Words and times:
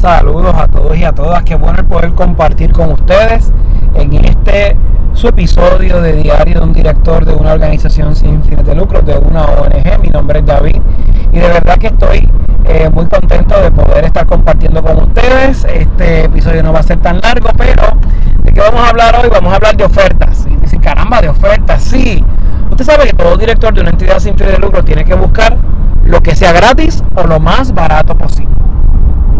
Saludos 0.00 0.54
a 0.54 0.68
todos 0.68 0.96
y 0.96 1.02
a 1.02 1.10
todas. 1.10 1.42
Qué 1.42 1.56
bueno 1.56 1.80
el 1.80 1.84
poder 1.84 2.12
compartir 2.12 2.70
con 2.70 2.92
ustedes 2.92 3.50
en 3.96 4.14
este 4.24 4.76
su 5.12 5.26
episodio 5.26 6.00
de 6.00 6.12
Diario 6.12 6.60
de 6.60 6.64
un 6.66 6.72
director 6.72 7.24
de 7.24 7.32
una 7.32 7.54
organización 7.54 8.14
sin 8.14 8.44
fines 8.44 8.64
de 8.64 8.76
lucro, 8.76 9.02
de 9.02 9.18
una 9.18 9.42
ONG. 9.46 10.00
Mi 10.00 10.08
nombre 10.10 10.38
es 10.38 10.46
David 10.46 10.80
y 11.32 11.38
de 11.40 11.48
verdad 11.48 11.78
que 11.78 11.88
estoy 11.88 12.30
eh, 12.66 12.88
muy 12.90 13.06
contento 13.06 13.60
de 13.60 13.72
poder 13.72 14.04
estar 14.04 14.24
compartiendo 14.24 14.84
con 14.84 14.98
ustedes. 14.98 15.64
Este 15.64 16.26
episodio 16.26 16.62
no 16.62 16.72
va 16.72 16.78
a 16.78 16.84
ser 16.84 17.00
tan 17.00 17.18
largo, 17.18 17.48
pero 17.56 17.82
¿de 18.44 18.52
qué 18.52 18.60
vamos 18.60 18.80
a 18.80 18.90
hablar 18.90 19.18
hoy? 19.20 19.28
Vamos 19.28 19.52
a 19.52 19.56
hablar 19.56 19.76
de 19.76 19.82
ofertas. 19.82 20.46
Y 20.48 20.54
dice, 20.60 20.78
caramba, 20.78 21.20
de 21.20 21.28
ofertas, 21.30 21.82
sí. 21.82 22.24
Usted 22.70 22.84
sabe 22.84 23.06
que 23.06 23.14
todo 23.14 23.36
director 23.36 23.74
de 23.74 23.80
una 23.80 23.90
entidad 23.90 24.20
sin 24.20 24.38
fines 24.38 24.52
de 24.52 24.58
lucro 24.58 24.84
tiene 24.84 25.04
que 25.04 25.14
buscar 25.14 25.56
lo 26.04 26.20
que 26.20 26.36
sea 26.36 26.52
gratis 26.52 27.02
o 27.16 27.26
lo 27.26 27.40
más 27.40 27.74
barato 27.74 28.14
posible. 28.16 28.57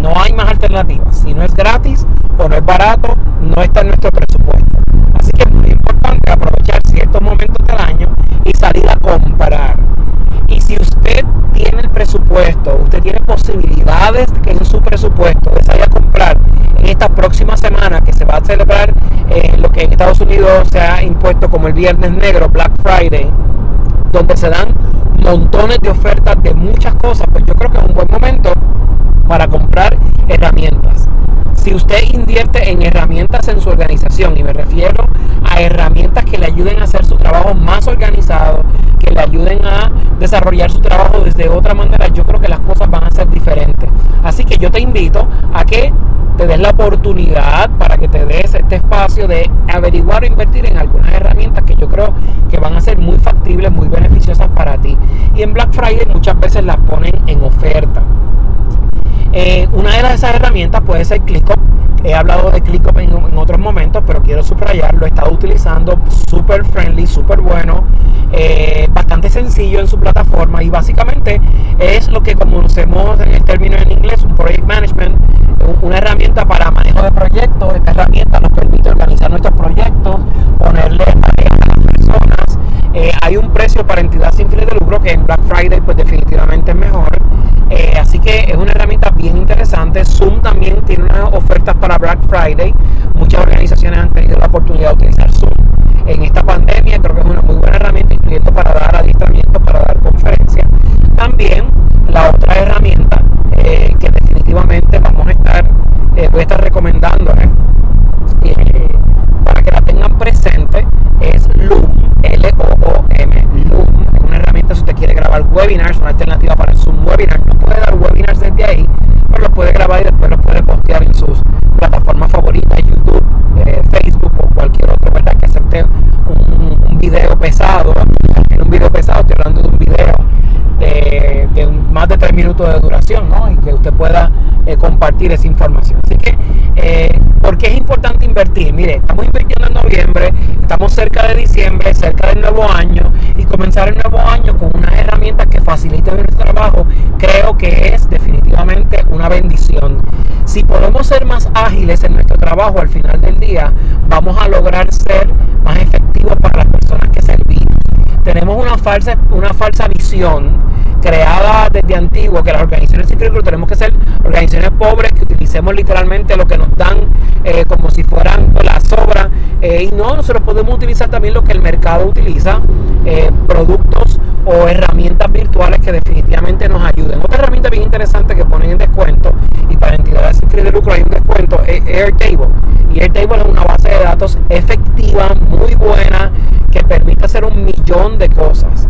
No 0.00 0.12
hay 0.16 0.32
más 0.32 0.48
alternativas. 0.48 1.18
Si 1.18 1.34
no 1.34 1.42
es 1.42 1.54
gratis 1.54 2.06
o 2.38 2.48
no 2.48 2.56
es 2.56 2.64
barato, 2.64 3.14
no 3.40 3.62
está 3.62 3.80
en 3.80 3.88
nuestro 3.88 4.10
presupuesto. 4.10 4.78
Así 5.18 5.30
que 5.32 5.42
es 5.42 5.50
muy 5.50 5.68
importante 5.70 6.30
aprovechar 6.30 6.80
ciertos 6.86 7.20
momentos 7.20 7.66
del 7.66 7.78
año 7.78 8.08
y 8.44 8.56
salir 8.56 8.88
a 8.88 8.96
comprar. 8.96 9.76
Y 10.48 10.60
si 10.60 10.76
usted 10.80 11.24
tiene 11.52 11.82
el 11.82 11.90
presupuesto, 11.90 12.78
usted 12.82 13.02
tiene 13.02 13.20
posibilidades 13.20 14.30
que 14.42 14.52
en 14.52 14.64
su 14.64 14.80
presupuesto 14.80 15.50
de 15.50 15.62
salir 15.64 15.82
a 15.82 15.88
comprar 15.88 16.38
en 16.78 16.86
esta 16.86 17.08
próxima 17.08 17.56
semana 17.56 18.00
que 18.00 18.12
se 18.12 18.24
va 18.24 18.36
a 18.36 18.44
celebrar 18.44 18.92
lo 19.58 19.70
que 19.70 19.82
en 19.82 19.90
Estados 19.92 20.20
Unidos 20.20 20.68
se 20.70 20.80
ha 20.80 21.02
impuesto 21.02 21.50
como 21.50 21.66
el 21.66 21.72
Viernes 21.72 22.12
Negro, 22.12 22.48
Black 22.48 22.72
Friday, 22.82 23.30
donde 24.12 24.36
se 24.36 24.48
dan 24.48 24.72
montones 25.22 25.78
de 25.80 25.90
ofertas 25.90 26.40
de 26.42 26.54
muchas 26.54 26.94
cosas, 26.94 27.26
pues 27.30 27.44
yo 27.44 27.54
creo 27.54 27.70
que 27.70 27.78
es 27.78 27.84
un 27.84 27.94
buen 27.94 28.06
momento 28.10 28.52
para 29.26 29.46
comprar 29.46 29.57
usted 31.78 32.12
invierte 32.12 32.70
en 32.70 32.82
herramientas 32.82 33.46
en 33.46 33.60
su 33.60 33.68
organización, 33.70 34.36
y 34.36 34.42
me 34.42 34.52
refiero 34.52 35.04
a 35.48 35.60
herramientas 35.60 36.24
que 36.24 36.36
le 36.36 36.46
ayuden 36.46 36.80
a 36.80 36.84
hacer 36.84 37.04
su 37.04 37.16
trabajo 37.16 37.54
más 37.54 37.86
organizado, 37.86 38.62
que 38.98 39.12
le 39.12 39.20
ayuden 39.20 39.64
a 39.64 39.90
desarrollar 40.18 40.70
su 40.70 40.80
trabajo 40.80 41.20
desde 41.20 41.48
otra 41.48 41.74
manera, 41.74 42.08
yo 42.08 42.24
creo 42.24 42.40
que 42.40 42.48
las 42.48 42.60
cosas 42.60 42.90
van 42.90 43.04
a 43.04 43.10
ser 43.10 43.30
diferentes. 43.30 43.88
Así 44.24 44.44
que 44.44 44.58
yo 44.58 44.72
te 44.72 44.80
invito 44.80 45.28
a 45.54 45.64
que 45.64 45.92
te 46.36 46.46
des 46.48 46.58
la 46.58 46.70
oportunidad 46.70 47.70
para 47.78 47.96
que 47.96 48.08
te 48.08 48.24
des 48.24 48.54
este 48.54 48.76
espacio 48.76 49.28
de 49.28 49.48
averiguar 49.68 50.24
o 50.24 50.26
invertir 50.26 50.66
en 50.66 50.78
algunas 50.78 51.12
herramientas 51.12 51.62
que 51.64 51.76
yo 51.76 51.88
creo 51.88 52.12
que 52.50 52.58
van 52.58 52.74
a 52.74 52.80
ser 52.80 52.98
muy 52.98 53.18
factibles, 53.18 53.70
muy 53.70 53.88
beneficiosas 53.88 54.48
para 54.48 54.78
ti. 54.78 54.96
Y 55.36 55.42
en 55.42 55.52
Black 55.54 55.70
Friday 55.72 56.06
muchas 56.12 56.38
veces 56.40 56.64
las 56.64 56.76
ponen 56.78 57.12
en 57.26 57.42
oferta. 57.42 58.02
Eh, 59.32 59.68
una 59.72 59.90
de 59.92 60.14
esas 60.14 60.34
herramientas 60.34 60.80
puede 60.82 61.04
ser 61.04 61.20
ClickUp. 61.20 61.67
He 62.08 62.14
hablado 62.14 62.50
de 62.50 62.62
ClickUp 62.62 62.96
en, 62.96 63.10
en, 63.10 63.36
otros 63.36 63.60
momentos, 63.60 64.02
pero 64.06 64.22
quiero 64.22 64.42
subrayar, 64.42 64.94
lo 64.94 65.04
he 65.04 65.10
estado 65.10 65.30
utilizando, 65.30 65.98
súper 66.26 66.64
friendly, 66.64 67.06
súper 67.06 67.38
bueno, 67.42 67.84
eh, 68.32 68.88
bastante 68.90 69.28
sencillo 69.28 69.78
en 69.80 69.88
su 69.88 69.98
plataforma 69.98 70.62
y 70.62 70.70
básicamente 70.70 71.38
es 71.78 72.08
lo 72.08 72.22
que 72.22 72.34
conocemos 72.34 73.20
en 73.20 73.34
el 73.34 73.44
término 73.44 73.76
en 73.76 73.90
inglés, 73.90 74.24
un 74.24 74.34
project 74.34 74.64
management, 74.64 75.20
una 75.82 75.98
herramienta 75.98 76.46
para 76.46 76.70
manejo 76.70 77.02
de 77.02 77.12
proyectos. 77.12 77.74
Esta 77.74 77.90
herramienta 77.90 78.40
nos 78.40 78.52
permite 78.52 78.88
organizar 78.88 79.28
nuestros 79.28 79.54
proyectos, 79.54 80.16
ponerle 80.56 81.04
tareas 81.04 81.52
a 81.60 81.66
las 81.66 81.92
personas. 81.92 82.58
Eh, 82.94 83.12
hay 83.20 83.36
un 83.36 83.50
precio 83.50 83.86
para 83.86 84.00
entidad 84.00 84.32
sin 84.32 84.48
fines 84.48 84.66
de 84.66 84.76
lucro 84.80 84.98
que 84.98 85.12
en 85.12 85.26
Black 85.26 85.42
Friday 85.42 85.82
pues 85.82 85.98
definitivamente 85.98 86.70
es 86.70 86.76
mejor. 86.76 87.08
Eh, 87.68 87.92
así 88.00 88.18
que 88.18 88.46
es 88.48 88.56
una 88.56 88.70
herramienta 88.70 88.87
bien 89.18 89.36
interesante. 89.36 90.04
Zoom 90.04 90.40
también 90.40 90.80
tiene 90.82 91.04
unas 91.04 91.32
ofertas 91.32 91.74
para 91.76 91.98
Black 91.98 92.18
Friday. 92.28 92.72
¿No? 133.28 133.50
Y 133.50 133.56
que 133.56 133.72
usted 133.72 133.92
pueda 133.92 134.30
eh, 134.66 134.76
compartir 134.76 135.32
esa 135.32 135.46
información. 135.46 136.00
Así 136.04 136.16
que, 136.16 136.36
eh, 136.76 137.20
¿por 137.40 137.56
qué 137.56 137.68
es 137.68 137.76
importante 137.76 138.24
invertir? 138.24 138.72
Mire, 138.72 138.96
estamos 138.96 139.24
invirtiendo 139.24 139.66
en 139.66 139.74
noviembre, 139.74 140.32
estamos 140.60 140.92
cerca 140.92 141.26
de 141.28 141.36
diciembre, 141.36 141.94
cerca 141.94 142.28
del 142.28 142.40
nuevo 142.40 142.70
año, 142.70 143.12
y 143.36 143.44
comenzar 143.44 143.88
el 143.88 143.94
nuevo 143.94 144.18
año 144.18 144.56
con 144.56 144.70
unas 144.74 144.92
herramientas 144.92 145.46
que 145.46 145.60
faciliten 145.60 146.16
nuestro 146.16 146.36
trabajo, 146.38 146.86
creo 147.18 147.56
que 147.56 147.94
es 147.94 148.08
definitivamente 148.10 149.04
una 149.10 149.28
bendición. 149.28 150.02
Si 150.44 150.64
podemos 150.64 151.06
ser 151.06 151.24
más 151.24 151.48
ágiles 151.54 152.02
en 152.04 152.14
nuestro 152.14 152.36
trabajo 152.36 152.80
al 152.80 152.88
final 152.88 153.20
del 153.20 153.38
día, 153.38 153.72
vamos 154.08 154.36
a 154.38 154.48
lograr 154.48 154.92
ser 154.92 155.28
más 155.64 155.78
efectivos 155.78 156.36
para 156.36 156.64
las 156.64 156.72
personas 156.72 157.08
que 157.10 157.22
servimos. 157.22 157.76
Tenemos 158.24 158.60
una 158.60 158.76
falsa, 158.76 159.16
una 159.30 159.54
falsa 159.54 159.88
visión 159.88 160.57
creada 161.00 161.68
desde 161.70 161.94
antiguo 161.94 162.42
que 162.42 162.52
las 162.52 162.62
organizaciones 162.62 163.08
sin 163.08 163.18
tenemos 163.18 163.68
que 163.68 163.76
ser 163.76 163.92
organizaciones 164.24 164.70
pobres 164.78 165.12
que 165.12 165.22
utilicemos 165.22 165.74
literalmente 165.74 166.36
lo 166.36 166.46
que 166.46 166.58
nos 166.58 166.68
dan 166.74 167.08
eh, 167.44 167.64
como 167.66 167.90
si 167.90 168.02
fueran 168.02 168.54
las 168.62 168.84
sobras 168.84 169.28
eh, 169.60 169.88
y 169.90 169.94
no, 169.94 170.16
nosotros 170.16 170.42
podemos 170.42 170.74
utilizar 170.74 171.08
también 171.08 171.34
lo 171.34 171.42
que 171.42 171.52
el 171.52 171.60
mercado 171.60 172.06
utiliza 172.06 172.60
eh, 173.04 173.30
productos 173.46 174.18
o 174.44 174.68
herramientas 174.68 175.30
virtuales 175.32 175.80
que 175.80 175.92
definitivamente 175.92 176.68
nos 176.68 176.82
ayuden. 176.82 177.20
Otra 177.20 177.38
herramienta 177.38 177.68
bien 177.68 177.82
interesante 177.82 178.34
que 178.34 178.44
ponen 178.44 178.70
en 178.70 178.78
descuento 178.78 179.32
y 179.68 179.76
para 179.76 179.96
entidades 179.96 180.38
sin 180.38 180.48
fines 180.48 180.66
de 180.66 180.72
lucro 180.72 180.92
hay 180.92 181.02
un 181.02 181.10
descuento 181.10 181.62
es 181.66 181.82
Airtable. 181.86 182.48
Y 182.94 183.00
Airtable 183.00 183.42
es 183.42 183.48
una 183.48 183.64
base 183.64 183.88
de 183.88 183.98
datos 183.98 184.38
efectiva 184.48 185.34
muy 185.34 185.74
buena 185.74 186.30
que 186.70 186.82
permite 186.84 187.24
hacer 187.24 187.44
un 187.44 187.64
millón 187.64 188.18
de 188.18 188.28
cosas. 188.28 188.88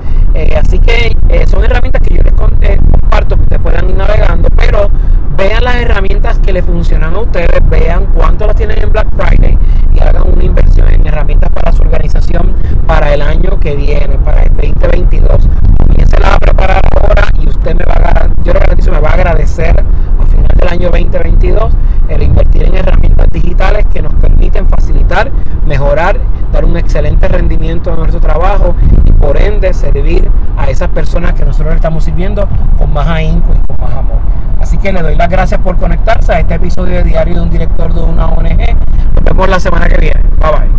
Así 0.57 0.79
que 0.79 1.17
son 1.49 1.65
herramientas 1.65 2.01
que 2.07 2.15
yo 2.15 2.23
les 2.23 2.33
comparto 2.35 3.37
que 3.37 3.43
ustedes 3.43 3.63
puedan 3.63 3.91
ir 3.91 3.97
navegando, 3.97 4.49
pero 4.57 4.91
vean 5.37 5.65
las 5.65 5.77
herramientas 5.77 6.39
que 6.41 6.53
le 6.53 6.63
funcionan 6.63 7.15
a 7.15 7.21
ustedes, 7.21 7.61
vean 7.69 8.07
cuánto 8.13 8.47
las 8.47 8.57
tienen 8.57 8.83
en 8.83 8.88
Friday 9.17 9.59
y 9.93 10.01
hagan 10.01 10.29
una 10.33 10.45
inversión 10.45 10.89
en 10.93 11.07
herramientas 11.07 11.51
para 11.51 11.73
su 11.73 11.83
organización 11.83 12.55
para 12.87 13.13
el 13.15 13.23
año 13.23 13.59
que 13.61 13.77
viene, 13.77 14.19
para 14.25 14.43
el 14.43 14.55
2022. 14.55 15.49
Comiéncela 15.79 16.35
a 16.35 16.39
preparar 16.39 16.83
ahora 16.97 17.25
y 17.41 17.49
usted 17.49 17.75
me 17.75 17.85
va 17.85 17.95
a, 17.95 18.29
yo 18.43 18.53
le 18.53 18.61
garantizo, 18.61 18.91
me 18.91 19.01
va 19.01 19.11
a 19.11 19.15
agradecer 19.15 19.85
a 20.21 20.27
final 20.27 20.51
del 20.59 20.69
año 20.69 20.91
2022 20.91 21.73
el 22.09 22.23
invertir 22.23 22.65
en 22.65 22.75
herramientas 22.77 23.27
digitales 23.31 23.85
que 23.93 24.03
nos 24.03 24.15
permiten 24.15 24.67
facilitar, 24.67 25.31
mejorar, 25.67 26.19
dar 26.53 26.65
un 26.65 26.77
excelente 26.77 27.29
rendimiento 27.29 27.91
en 27.91 27.97
nuestro 27.97 28.21
trabajo 28.21 28.75
y 29.05 29.13
por 29.13 29.37
ende 29.37 29.73
servir 29.75 30.29
a 30.57 30.69
esas 30.71 30.89
personas 30.91 31.35
que 31.35 31.45
nosotros 31.45 31.75
estamos 31.75 32.05
sirviendo 32.05 32.49
con 32.79 32.93
más 32.93 33.07
ahínco 33.07 33.53
y 33.53 33.67
con 33.67 33.87
más 33.87 33.97
amor. 33.97 34.19
Así 34.61 34.77
que 34.79 34.93
le 34.93 35.03
doy 35.03 35.15
las 35.15 35.29
gracias 35.29 35.61
por 35.61 35.77
conectarse 35.77 36.33
a 36.33 36.41
este 36.41 36.55
episodio 36.55 36.97
de 36.97 37.05
Diario 37.05 37.37
de 37.37 37.41
un 37.43 37.51
Director 37.51 37.93
de 37.93 38.01
una 38.01 38.27
ONG. 38.27 38.88
Vemos 39.29 39.49
la 39.49 39.61
semana 39.61 39.89
que 39.89 39.99
viene. 40.01 40.23
Bye 40.41 40.51
bye. 40.53 40.78